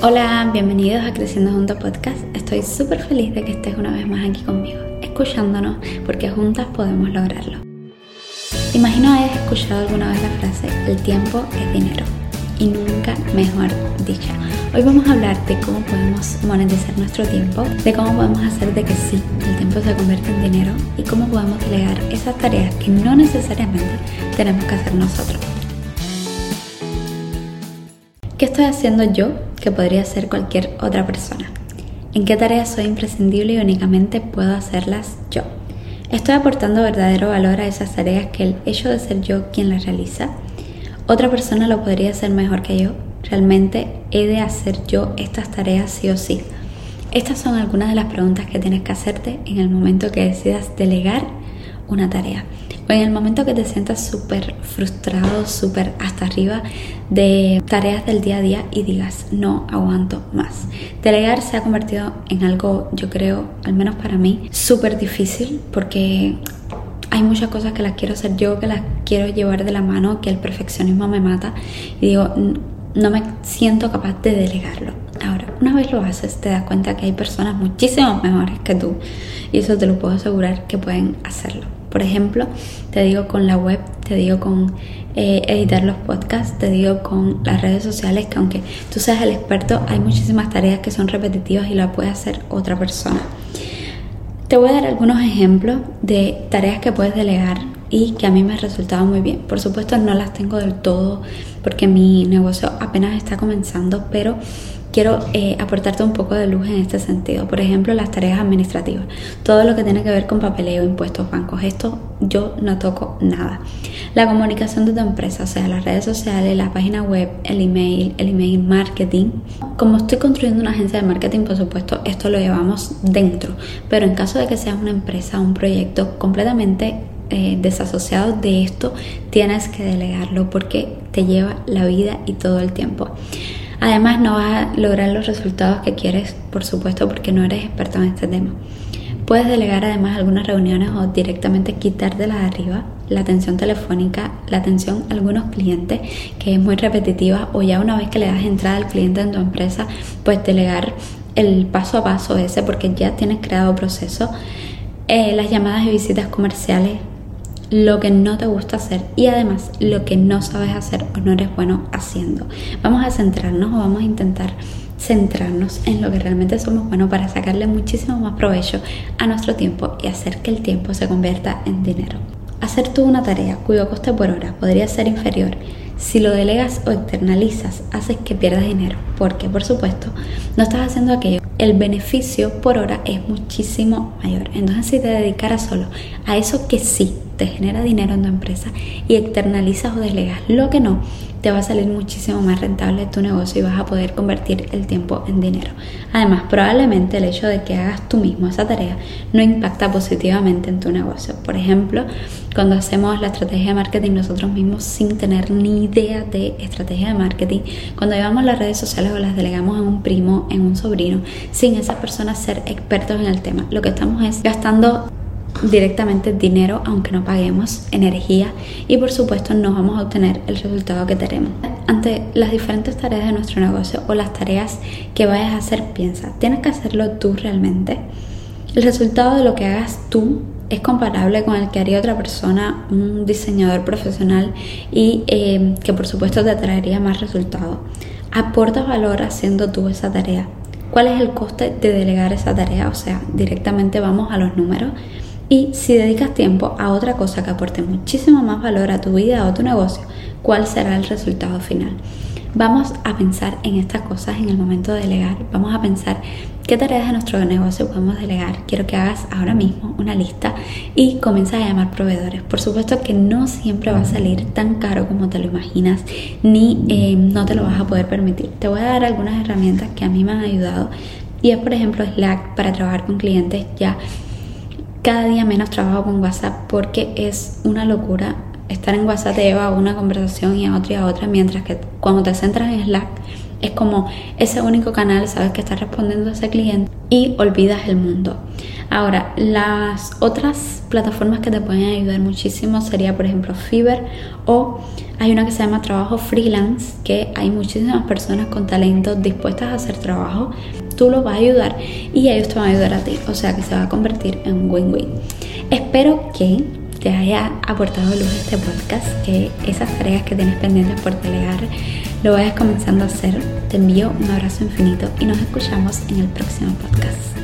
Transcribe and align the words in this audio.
Hola, 0.00 0.48
bienvenidos 0.52 1.04
a 1.04 1.12
Creciendo 1.12 1.50
Juntos 1.50 1.76
Podcast. 1.78 2.18
Estoy 2.32 2.62
súper 2.62 3.02
feliz 3.02 3.34
de 3.34 3.44
que 3.44 3.50
estés 3.50 3.76
una 3.76 3.90
vez 3.90 4.06
más 4.06 4.30
aquí 4.30 4.42
conmigo, 4.42 4.78
escuchándonos, 5.02 5.78
porque 6.06 6.30
juntas 6.30 6.68
podemos 6.72 7.08
lograrlo. 7.08 7.58
Imagino 8.74 9.12
hayas 9.12 9.34
escuchado 9.34 9.80
alguna 9.88 10.12
vez 10.12 10.22
la 10.22 10.28
frase, 10.38 10.68
el 10.86 10.96
tiempo 11.02 11.44
es 11.52 11.72
dinero, 11.72 12.06
y 12.60 12.66
nunca 12.66 13.16
mejor 13.34 13.70
dicha. 14.06 14.32
Hoy 14.72 14.82
vamos 14.82 15.04
a 15.08 15.14
hablar 15.14 15.46
de 15.46 15.58
cómo 15.58 15.80
podemos 15.80 16.38
monetizar 16.44 16.96
nuestro 16.96 17.26
tiempo, 17.26 17.64
de 17.82 17.92
cómo 17.92 18.14
podemos 18.14 18.38
hacer 18.44 18.72
de 18.74 18.84
que 18.84 18.94
sí, 18.94 19.20
el 19.48 19.56
tiempo 19.56 19.80
se 19.80 19.94
convierta 19.96 20.30
en 20.30 20.52
dinero 20.52 20.72
y 20.96 21.02
cómo 21.02 21.26
podemos 21.26 21.58
delegar 21.68 21.98
esas 22.12 22.38
tareas 22.38 22.72
que 22.76 22.88
no 22.88 23.16
necesariamente 23.16 23.98
tenemos 24.36 24.64
que 24.64 24.74
hacer 24.76 24.94
nosotros. 24.94 25.47
¿Qué 28.38 28.44
estoy 28.44 28.66
haciendo 28.66 29.02
yo 29.02 29.30
que 29.60 29.72
podría 29.72 30.02
hacer 30.02 30.28
cualquier 30.28 30.76
otra 30.80 31.04
persona? 31.04 31.50
¿En 32.14 32.24
qué 32.24 32.36
tareas 32.36 32.72
soy 32.72 32.84
imprescindible 32.84 33.54
y 33.54 33.58
únicamente 33.58 34.20
puedo 34.20 34.54
hacerlas 34.54 35.16
yo? 35.28 35.42
¿Estoy 36.12 36.36
aportando 36.36 36.82
verdadero 36.82 37.30
valor 37.30 37.60
a 37.60 37.66
esas 37.66 37.96
tareas 37.96 38.26
que 38.26 38.44
el 38.44 38.56
hecho 38.64 38.90
de 38.90 39.00
ser 39.00 39.22
yo 39.22 39.50
quien 39.50 39.70
las 39.70 39.86
realiza? 39.86 40.28
¿Otra 41.08 41.28
persona 41.28 41.66
lo 41.66 41.82
podría 41.82 42.10
hacer 42.10 42.30
mejor 42.30 42.62
que 42.62 42.78
yo? 42.78 42.92
¿Realmente 43.24 43.88
he 44.12 44.28
de 44.28 44.38
hacer 44.38 44.86
yo 44.86 45.14
estas 45.16 45.50
tareas 45.50 45.90
sí 45.90 46.08
o 46.08 46.16
sí? 46.16 46.42
Estas 47.10 47.38
son 47.38 47.56
algunas 47.56 47.88
de 47.88 47.96
las 47.96 48.04
preguntas 48.04 48.46
que 48.46 48.60
tienes 48.60 48.82
que 48.82 48.92
hacerte 48.92 49.40
en 49.46 49.58
el 49.58 49.68
momento 49.68 50.12
que 50.12 50.24
decidas 50.24 50.76
delegar 50.76 51.24
una 51.88 52.08
tarea. 52.08 52.44
O 52.88 52.92
en 52.92 53.00
el 53.00 53.10
momento 53.10 53.44
que 53.44 53.52
te 53.52 53.64
sientas 53.64 54.06
súper 54.06 54.54
frustrado, 54.62 55.46
súper 55.46 55.92
hasta 55.98 56.24
arriba 56.24 56.62
de 57.10 57.62
tareas 57.68 58.06
del 58.06 58.20
día 58.20 58.38
a 58.38 58.40
día 58.40 58.64
y 58.70 58.82
digas, 58.82 59.26
no 59.30 59.66
aguanto 59.70 60.22
más. 60.32 60.68
Delegar 61.02 61.42
se 61.42 61.56
ha 61.56 61.62
convertido 61.62 62.12
en 62.30 62.44
algo, 62.44 62.88
yo 62.92 63.10
creo, 63.10 63.44
al 63.64 63.74
menos 63.74 63.96
para 63.96 64.16
mí, 64.16 64.48
súper 64.52 64.98
difícil 64.98 65.60
porque 65.72 66.38
hay 67.10 67.22
muchas 67.22 67.48
cosas 67.48 67.72
que 67.72 67.82
las 67.82 67.92
quiero 67.92 68.14
hacer 68.14 68.36
yo, 68.36 68.58
que 68.58 68.66
las 68.66 68.82
quiero 69.04 69.28
llevar 69.28 69.64
de 69.64 69.72
la 69.72 69.82
mano, 69.82 70.20
que 70.20 70.30
el 70.30 70.38
perfeccionismo 70.38 71.08
me 71.08 71.20
mata 71.20 71.54
y 72.00 72.08
digo, 72.08 72.34
no 72.94 73.10
me 73.10 73.22
siento 73.42 73.90
capaz 73.90 74.22
de 74.22 74.34
delegarlo. 74.34 74.92
Ahora, 75.24 75.46
una 75.60 75.74
vez 75.74 75.90
lo 75.92 76.00
haces, 76.00 76.40
te 76.40 76.48
das 76.48 76.64
cuenta 76.64 76.96
que 76.96 77.06
hay 77.06 77.12
personas 77.12 77.54
muchísimo 77.54 78.20
mejores 78.22 78.58
que 78.60 78.74
tú 78.74 78.96
y 79.52 79.58
eso 79.58 79.76
te 79.76 79.86
lo 79.86 79.98
puedo 79.98 80.14
asegurar 80.14 80.66
que 80.66 80.78
pueden 80.78 81.16
hacerlo. 81.24 81.77
Por 81.90 82.02
ejemplo, 82.02 82.46
te 82.90 83.02
digo 83.02 83.28
con 83.28 83.46
la 83.46 83.56
web, 83.56 83.80
te 84.06 84.14
digo 84.14 84.40
con 84.40 84.74
eh, 85.14 85.42
editar 85.48 85.82
los 85.84 85.96
podcasts, 85.96 86.58
te 86.58 86.70
digo 86.70 87.02
con 87.02 87.40
las 87.44 87.60
redes 87.62 87.82
sociales, 87.82 88.26
que 88.26 88.38
aunque 88.38 88.62
tú 88.92 89.00
seas 89.00 89.22
el 89.22 89.30
experto, 89.30 89.82
hay 89.88 89.98
muchísimas 89.98 90.50
tareas 90.50 90.80
que 90.80 90.90
son 90.90 91.08
repetitivas 91.08 91.70
y 91.70 91.74
la 91.74 91.92
puede 91.92 92.10
hacer 92.10 92.40
otra 92.50 92.78
persona. 92.78 93.20
Te 94.48 94.56
voy 94.56 94.70
a 94.70 94.72
dar 94.72 94.86
algunos 94.86 95.20
ejemplos 95.20 95.80
de 96.02 96.46
tareas 96.50 96.80
que 96.80 96.92
puedes 96.92 97.14
delegar 97.14 97.58
y 97.90 98.12
que 98.12 98.26
a 98.26 98.30
mí 98.30 98.42
me 98.42 98.54
han 98.54 98.60
resultado 98.60 99.04
muy 99.04 99.20
bien. 99.20 99.38
Por 99.40 99.60
supuesto 99.60 99.96
no 99.98 100.14
las 100.14 100.32
tengo 100.32 100.56
del 100.56 100.74
todo 100.74 101.22
porque 101.62 101.86
mi 101.86 102.24
negocio 102.24 102.70
apenas 102.80 103.16
está 103.16 103.36
comenzando, 103.36 104.04
pero 104.10 104.36
quiero 104.98 105.20
eh, 105.32 105.56
aportarte 105.60 106.02
un 106.02 106.12
poco 106.12 106.34
de 106.34 106.48
luz 106.48 106.66
en 106.66 106.74
este 106.74 106.98
sentido. 106.98 107.46
Por 107.46 107.60
ejemplo, 107.60 107.94
las 107.94 108.10
tareas 108.10 108.40
administrativas, 108.40 109.04
todo 109.44 109.62
lo 109.62 109.76
que 109.76 109.84
tiene 109.84 110.02
que 110.02 110.10
ver 110.10 110.26
con 110.26 110.40
papeleo, 110.40 110.82
impuestos, 110.82 111.30
bancos, 111.30 111.62
esto 111.62 112.00
yo 112.18 112.56
no 112.60 112.80
toco 112.80 113.16
nada. 113.20 113.60
La 114.16 114.26
comunicación 114.26 114.86
de 114.86 114.92
tu 114.92 114.98
empresa, 114.98 115.44
o 115.44 115.46
sea, 115.46 115.68
las 115.68 115.84
redes 115.84 116.04
sociales, 116.04 116.56
la 116.56 116.72
página 116.72 117.04
web, 117.04 117.30
el 117.44 117.60
email, 117.60 118.12
el 118.18 118.30
email 118.30 118.58
marketing. 118.58 119.26
Como 119.76 119.98
estoy 119.98 120.18
construyendo 120.18 120.62
una 120.62 120.72
agencia 120.72 121.00
de 121.00 121.06
marketing, 121.06 121.44
por 121.44 121.56
supuesto, 121.56 122.00
esto 122.04 122.28
lo 122.28 122.40
llevamos 122.40 122.96
dentro, 123.02 123.54
pero 123.88 124.04
en 124.04 124.16
caso 124.16 124.40
de 124.40 124.48
que 124.48 124.56
seas 124.56 124.78
una 124.80 124.90
empresa, 124.90 125.38
un 125.38 125.54
proyecto 125.54 126.18
completamente 126.18 126.96
eh, 127.30 127.56
desasociado 127.62 128.32
de 128.32 128.64
esto, 128.64 128.94
tienes 129.30 129.68
que 129.68 129.84
delegarlo 129.84 130.50
porque 130.50 130.98
te 131.12 131.24
lleva 131.24 131.58
la 131.66 131.86
vida 131.86 132.18
y 132.26 132.32
todo 132.32 132.58
el 132.58 132.72
tiempo. 132.72 133.10
Además 133.80 134.20
no 134.20 134.34
vas 134.34 134.66
a 134.66 134.74
lograr 134.76 135.10
los 135.10 135.26
resultados 135.26 135.80
que 135.82 135.94
quieres, 135.94 136.34
por 136.50 136.64
supuesto, 136.64 137.08
porque 137.08 137.32
no 137.32 137.44
eres 137.44 137.64
experto 137.64 137.98
en 137.98 138.04
este 138.04 138.26
tema. 138.26 138.50
Puedes 139.24 139.46
delegar 139.46 139.84
además 139.84 140.16
algunas 140.16 140.46
reuniones 140.46 140.90
o 140.90 141.06
directamente 141.08 141.74
quitar 141.74 142.16
de 142.16 142.26
las 142.26 142.38
arriba 142.38 142.84
la 143.08 143.20
atención 143.20 143.56
telefónica, 143.56 144.32
la 144.48 144.58
atención 144.58 145.04
a 145.08 145.12
algunos 145.12 145.50
clientes 145.50 146.00
que 146.38 146.54
es 146.54 146.60
muy 146.60 146.76
repetitiva 146.76 147.50
o 147.52 147.62
ya 147.62 147.80
una 147.80 147.96
vez 147.96 148.08
que 148.08 148.18
le 148.18 148.26
das 148.26 148.42
entrada 148.42 148.78
al 148.78 148.86
cliente 148.86 149.20
en 149.20 149.32
tu 149.32 149.38
empresa, 149.38 149.86
pues 150.24 150.42
delegar 150.44 150.94
el 151.34 151.66
paso 151.66 151.98
a 151.98 152.04
paso 152.04 152.36
ese 152.36 152.62
porque 152.62 152.92
ya 152.94 153.16
tienes 153.16 153.38
creado 153.40 153.74
proceso. 153.74 154.30
Eh, 155.08 155.34
las 155.36 155.50
llamadas 155.50 155.84
y 155.84 155.90
visitas 155.90 156.26
comerciales 156.28 156.98
lo 157.70 158.00
que 158.00 158.10
no 158.10 158.38
te 158.38 158.46
gusta 158.46 158.76
hacer 158.76 159.02
y 159.16 159.26
además 159.26 159.70
lo 159.80 160.04
que 160.04 160.16
no 160.16 160.42
sabes 160.42 160.74
hacer 160.74 161.04
o 161.14 161.18
no 161.20 161.32
eres 161.32 161.54
bueno 161.54 161.84
haciendo. 161.92 162.46
Vamos 162.82 163.04
a 163.04 163.10
centrarnos 163.10 163.72
o 163.72 163.78
vamos 163.78 164.00
a 164.00 164.04
intentar 164.04 164.52
centrarnos 164.98 165.80
en 165.86 166.02
lo 166.02 166.10
que 166.10 166.18
realmente 166.18 166.58
somos 166.58 166.88
buenos 166.88 167.10
para 167.10 167.28
sacarle 167.28 167.66
muchísimo 167.66 168.18
más 168.18 168.34
provecho 168.34 168.80
a 169.18 169.26
nuestro 169.26 169.54
tiempo 169.54 169.96
y 170.02 170.08
hacer 170.08 170.38
que 170.38 170.50
el 170.50 170.62
tiempo 170.62 170.94
se 170.94 171.08
convierta 171.08 171.62
en 171.66 171.82
dinero. 171.82 172.18
Hacer 172.60 172.88
tú 172.88 173.04
una 173.04 173.22
tarea 173.22 173.56
cuyo 173.56 173.88
coste 173.88 174.12
por 174.12 174.30
hora 174.30 174.54
podría 174.58 174.88
ser 174.88 175.06
inferior 175.06 175.56
si 175.98 176.20
lo 176.20 176.30
delegas 176.30 176.82
o 176.86 176.92
externalizas, 176.92 177.82
haces 177.90 178.18
que 178.18 178.36
pierdas 178.36 178.62
dinero, 178.62 178.96
porque 179.18 179.48
por 179.48 179.64
supuesto 179.64 180.12
no 180.56 180.62
estás 180.62 180.86
haciendo 180.86 181.12
aquello. 181.12 181.40
El 181.58 181.72
beneficio 181.72 182.60
por 182.60 182.78
hora 182.78 183.00
es 183.04 183.28
muchísimo 183.28 184.16
mayor. 184.22 184.48
Entonces 184.54 184.86
si 184.86 185.00
te 185.00 185.08
dedicaras 185.08 185.66
solo 185.66 185.86
a 186.24 186.36
eso 186.36 186.68
que 186.68 186.78
sí 186.78 187.16
te 187.38 187.46
genera 187.46 187.82
dinero 187.82 188.12
en 188.12 188.22
tu 188.22 188.28
empresa 188.28 188.70
y 189.06 189.14
externalizas 189.14 189.96
o 189.96 190.00
delegas 190.00 190.40
lo 190.48 190.68
que 190.68 190.80
no, 190.80 191.00
te 191.40 191.52
va 191.52 191.58
a 191.58 191.62
salir 191.62 191.86
muchísimo 191.86 192.42
más 192.42 192.60
rentable 192.60 193.06
tu 193.06 193.22
negocio 193.22 193.60
y 193.60 193.64
vas 193.64 193.78
a 193.78 193.86
poder 193.86 194.12
convertir 194.14 194.66
el 194.72 194.86
tiempo 194.88 195.24
en 195.28 195.40
dinero. 195.40 195.70
Además, 196.12 196.42
probablemente 196.50 197.18
el 197.18 197.24
hecho 197.24 197.46
de 197.46 197.62
que 197.62 197.76
hagas 197.76 198.08
tú 198.08 198.16
mismo 198.16 198.48
esa 198.48 198.66
tarea 198.66 198.96
no 199.32 199.40
impacta 199.40 199.90
positivamente 199.92 200.68
en 200.68 200.80
tu 200.80 200.90
negocio. 200.90 201.34
Por 201.44 201.56
ejemplo, 201.56 202.06
cuando 202.54 202.74
hacemos 202.74 203.20
la 203.20 203.28
estrategia 203.28 203.68
de 203.68 203.74
marketing 203.74 204.12
nosotros 204.12 204.50
mismos 204.50 204.82
sin 204.82 205.16
tener 205.16 205.52
ni 205.52 205.84
idea 205.84 206.24
de 206.24 206.56
estrategia 206.58 207.08
de 207.08 207.14
marketing, 207.14 207.60
cuando 207.96 208.16
llevamos 208.16 208.42
las 208.42 208.58
redes 208.58 208.78
sociales 208.78 209.12
o 209.12 209.18
las 209.18 209.36
delegamos 209.36 209.78
en 209.78 209.86
un 209.86 210.02
primo, 210.02 210.48
en 210.50 210.62
un 210.62 210.74
sobrino, 210.74 211.20
sin 211.52 211.76
esas 211.76 211.96
personas 211.96 212.38
ser 212.38 212.62
expertos 212.66 213.20
en 213.20 213.26
el 213.26 213.42
tema, 213.42 213.66
lo 213.70 213.80
que 213.80 213.90
estamos 213.90 214.24
es 214.24 214.42
gastando 214.42 215.08
directamente 215.62 216.32
dinero 216.32 216.82
aunque 216.84 217.12
no 217.12 217.24
paguemos, 217.24 217.86
energía 217.90 218.52
y 218.86 218.96
por 218.96 219.10
supuesto 219.10 219.54
no 219.54 219.72
vamos 219.72 219.98
a 219.98 220.02
obtener 220.02 220.40
el 220.46 220.56
resultado 220.56 221.06
que 221.06 221.16
tenemos. 221.16 221.50
Ante 221.86 222.24
las 222.34 222.50
diferentes 222.50 222.96
tareas 222.96 223.26
de 223.26 223.32
nuestro 223.32 223.60
negocio 223.60 224.02
o 224.08 224.14
las 224.14 224.32
tareas 224.32 224.78
que 225.14 225.26
vayas 225.26 225.52
a 225.52 225.58
hacer, 225.58 225.84
piensa, 225.94 226.32
¿tienes 226.38 226.60
que 226.60 226.68
hacerlo 226.68 227.10
tú 227.12 227.34
realmente? 227.34 227.98
El 228.74 228.82
resultado 228.82 229.36
de 229.36 229.44
lo 229.44 229.54
que 229.54 229.66
hagas 229.66 229.98
tú 230.10 230.42
es 230.70 230.80
comparable 230.80 231.44
con 231.44 231.56
el 231.56 231.70
que 231.70 231.80
haría 231.80 231.98
otra 231.98 232.16
persona, 232.16 232.86
un 232.90 233.24
diseñador 233.24 233.84
profesional 233.84 234.52
y 234.92 235.24
eh, 235.26 235.74
que 235.82 235.92
por 235.94 236.06
supuesto 236.06 236.44
te 236.44 236.54
traería 236.54 237.00
más 237.00 237.20
resultados. 237.20 237.78
¿Aportas 238.30 238.86
valor 238.86 239.22
haciendo 239.22 239.72
tú 239.72 239.88
esa 239.88 240.12
tarea? 240.12 240.46
¿Cuál 240.90 241.06
es 241.08 241.20
el 241.20 241.30
coste 241.30 241.74
de 241.80 241.92
delegar 241.92 242.32
esa 242.32 242.54
tarea? 242.54 242.88
O 242.88 242.94
sea, 242.94 243.20
directamente 243.32 244.00
vamos 244.00 244.30
a 244.30 244.38
los 244.38 244.56
números. 244.56 244.90
Y 245.48 245.70
si 245.72 245.94
dedicas 245.94 246.34
tiempo 246.34 246.76
a 246.78 246.90
otra 246.90 247.14
cosa 247.14 247.42
que 247.42 247.50
aporte 247.50 247.82
muchísimo 247.82 248.42
más 248.42 248.62
valor 248.62 248.90
a 248.90 249.00
tu 249.00 249.14
vida 249.14 249.44
o 249.44 249.48
a 249.48 249.54
tu 249.54 249.62
negocio, 249.62 250.02
¿cuál 250.42 250.66
será 250.66 250.96
el 250.96 251.04
resultado 251.04 251.58
final? 251.60 251.96
Vamos 252.54 252.92
a 253.04 253.16
pensar 253.16 253.58
en 253.62 253.76
estas 253.76 254.02
cosas 254.02 254.38
en 254.38 254.48
el 254.48 254.58
momento 254.58 254.92
de 254.92 255.00
delegar. 255.00 255.36
Vamos 255.52 255.74
a 255.74 255.80
pensar 255.80 256.20
qué 256.66 256.76
tareas 256.76 257.06
de 257.06 257.12
nuestro 257.12 257.42
negocio 257.44 257.88
podemos 257.88 258.18
delegar. 258.20 258.66
Quiero 258.66 258.86
que 258.86 258.96
hagas 258.96 259.26
ahora 259.30 259.54
mismo 259.54 259.94
una 259.98 260.14
lista 260.14 260.54
y 260.94 261.16
comiences 261.16 261.54
a 261.62 261.66
llamar 261.66 261.92
proveedores. 261.92 262.42
Por 262.42 262.60
supuesto 262.60 263.00
que 263.00 263.14
no 263.14 263.46
siempre 263.46 263.92
va 263.92 264.00
a 264.00 264.04
salir 264.04 264.44
tan 264.52 264.76
caro 264.76 265.08
como 265.08 265.28
te 265.28 265.38
lo 265.38 265.46
imaginas, 265.46 266.02
ni 266.42 266.84
eh, 266.88 267.16
no 267.16 267.46
te 267.46 267.54
lo 267.54 267.62
vas 267.62 267.80
a 267.80 267.86
poder 267.86 268.06
permitir. 268.06 268.50
Te 268.58 268.68
voy 268.68 268.80
a 268.80 268.84
dar 268.84 269.04
algunas 269.04 269.40
herramientas 269.42 269.88
que 269.94 270.04
a 270.04 270.08
mí 270.08 270.24
me 270.24 270.32
han 270.32 270.40
ayudado 270.40 270.90
y 271.40 271.50
es 271.50 271.58
por 271.58 271.72
ejemplo 271.72 272.04
Slack 272.04 272.54
para 272.54 272.72
trabajar 272.72 273.06
con 273.06 273.16
clientes 273.18 273.66
ya 273.78 273.96
cada 275.02 275.24
día 275.24 275.44
menos 275.44 275.70
trabajo 275.70 276.04
con 276.04 276.20
WhatsApp 276.20 276.68
porque 276.68 277.12
es 277.16 277.60
una 277.64 277.84
locura. 277.84 278.36
Estar 278.68 278.94
en 278.94 279.06
WhatsApp 279.06 279.36
te 279.36 279.44
lleva 279.44 279.66
a 279.66 279.70
una 279.70 279.96
conversación 279.96 280.56
y 280.56 280.66
a 280.66 280.76
otra 280.76 280.92
y 280.92 280.96
a 280.96 281.06
otra, 281.06 281.26
mientras 281.26 281.64
que 281.64 281.80
cuando 282.00 282.22
te 282.22 282.34
centras 282.34 282.72
en 282.72 282.84
Slack 282.84 283.08
Es 283.60 283.70
como 283.72 284.08
ese 284.36 284.62
único 284.62 284.92
canal, 284.92 285.26
sabes 285.26 285.52
que 285.52 285.60
estás 285.60 285.80
respondiendo 285.80 286.30
a 286.30 286.32
ese 286.32 286.48
cliente 286.48 286.92
y 287.10 287.34
olvidas 287.38 287.88
el 287.88 287.96
mundo. 287.96 288.36
Ahora, 288.90 289.32
las 289.36 290.12
otras 290.20 290.82
plataformas 290.88 291.40
que 291.40 291.50
te 291.50 291.60
pueden 291.60 291.84
ayudar 291.84 292.20
muchísimo 292.20 292.80
sería, 292.80 293.16
por 293.16 293.26
ejemplo, 293.26 293.54
Fiverr 293.54 294.06
o 294.46 294.80
hay 295.18 295.32
una 295.32 295.44
que 295.44 295.50
se 295.50 295.62
llama 295.62 295.82
Trabajo 295.82 296.16
Freelance, 296.16 296.94
que 297.04 297.32
hay 297.34 297.50
muchísimas 297.50 298.04
personas 298.06 298.46
con 298.46 298.66
talento 298.66 299.14
dispuestas 299.14 299.70
a 299.70 299.74
hacer 299.74 299.96
trabajo. 299.96 300.52
Tú 300.98 301.10
los 301.10 301.22
vas 301.22 301.36
a 301.36 301.38
ayudar 301.38 301.76
y 302.12 302.28
ellos 302.28 302.48
te 302.48 302.56
van 302.56 302.66
a 302.66 302.70
ayudar 302.72 302.92
a 302.92 302.98
ti. 302.98 303.16
O 303.28 303.34
sea 303.34 303.54
que 303.54 303.62
se 303.62 303.74
va 303.74 303.84
a 303.84 303.88
convertir 303.88 304.40
en 304.44 304.54
un 304.54 304.70
win-win. 304.70 305.08
Espero 305.70 306.32
que 306.36 306.64
te 307.00 307.10
haya 307.10 307.52
aportado 307.68 308.10
luz 308.10 308.34
este 308.34 308.58
podcast, 308.58 309.06
que 309.24 309.48
esas 309.64 309.88
tareas 309.96 310.24
que 310.24 310.34
tienes 310.34 310.56
pendientes 310.56 311.00
por 311.00 311.18
delegar 311.22 311.60
lo 312.24 312.32
vayas 312.32 312.54
comenzando 312.54 313.04
a 313.04 313.06
hacer. 313.06 313.40
Te 313.68 313.76
envío 313.76 314.10
un 314.18 314.28
abrazo 314.28 314.64
infinito 314.64 315.08
y 315.20 315.26
nos 315.26 315.38
escuchamos 315.38 316.00
en 316.08 316.18
el 316.18 316.26
próximo 316.26 316.72
podcast. 316.74 317.37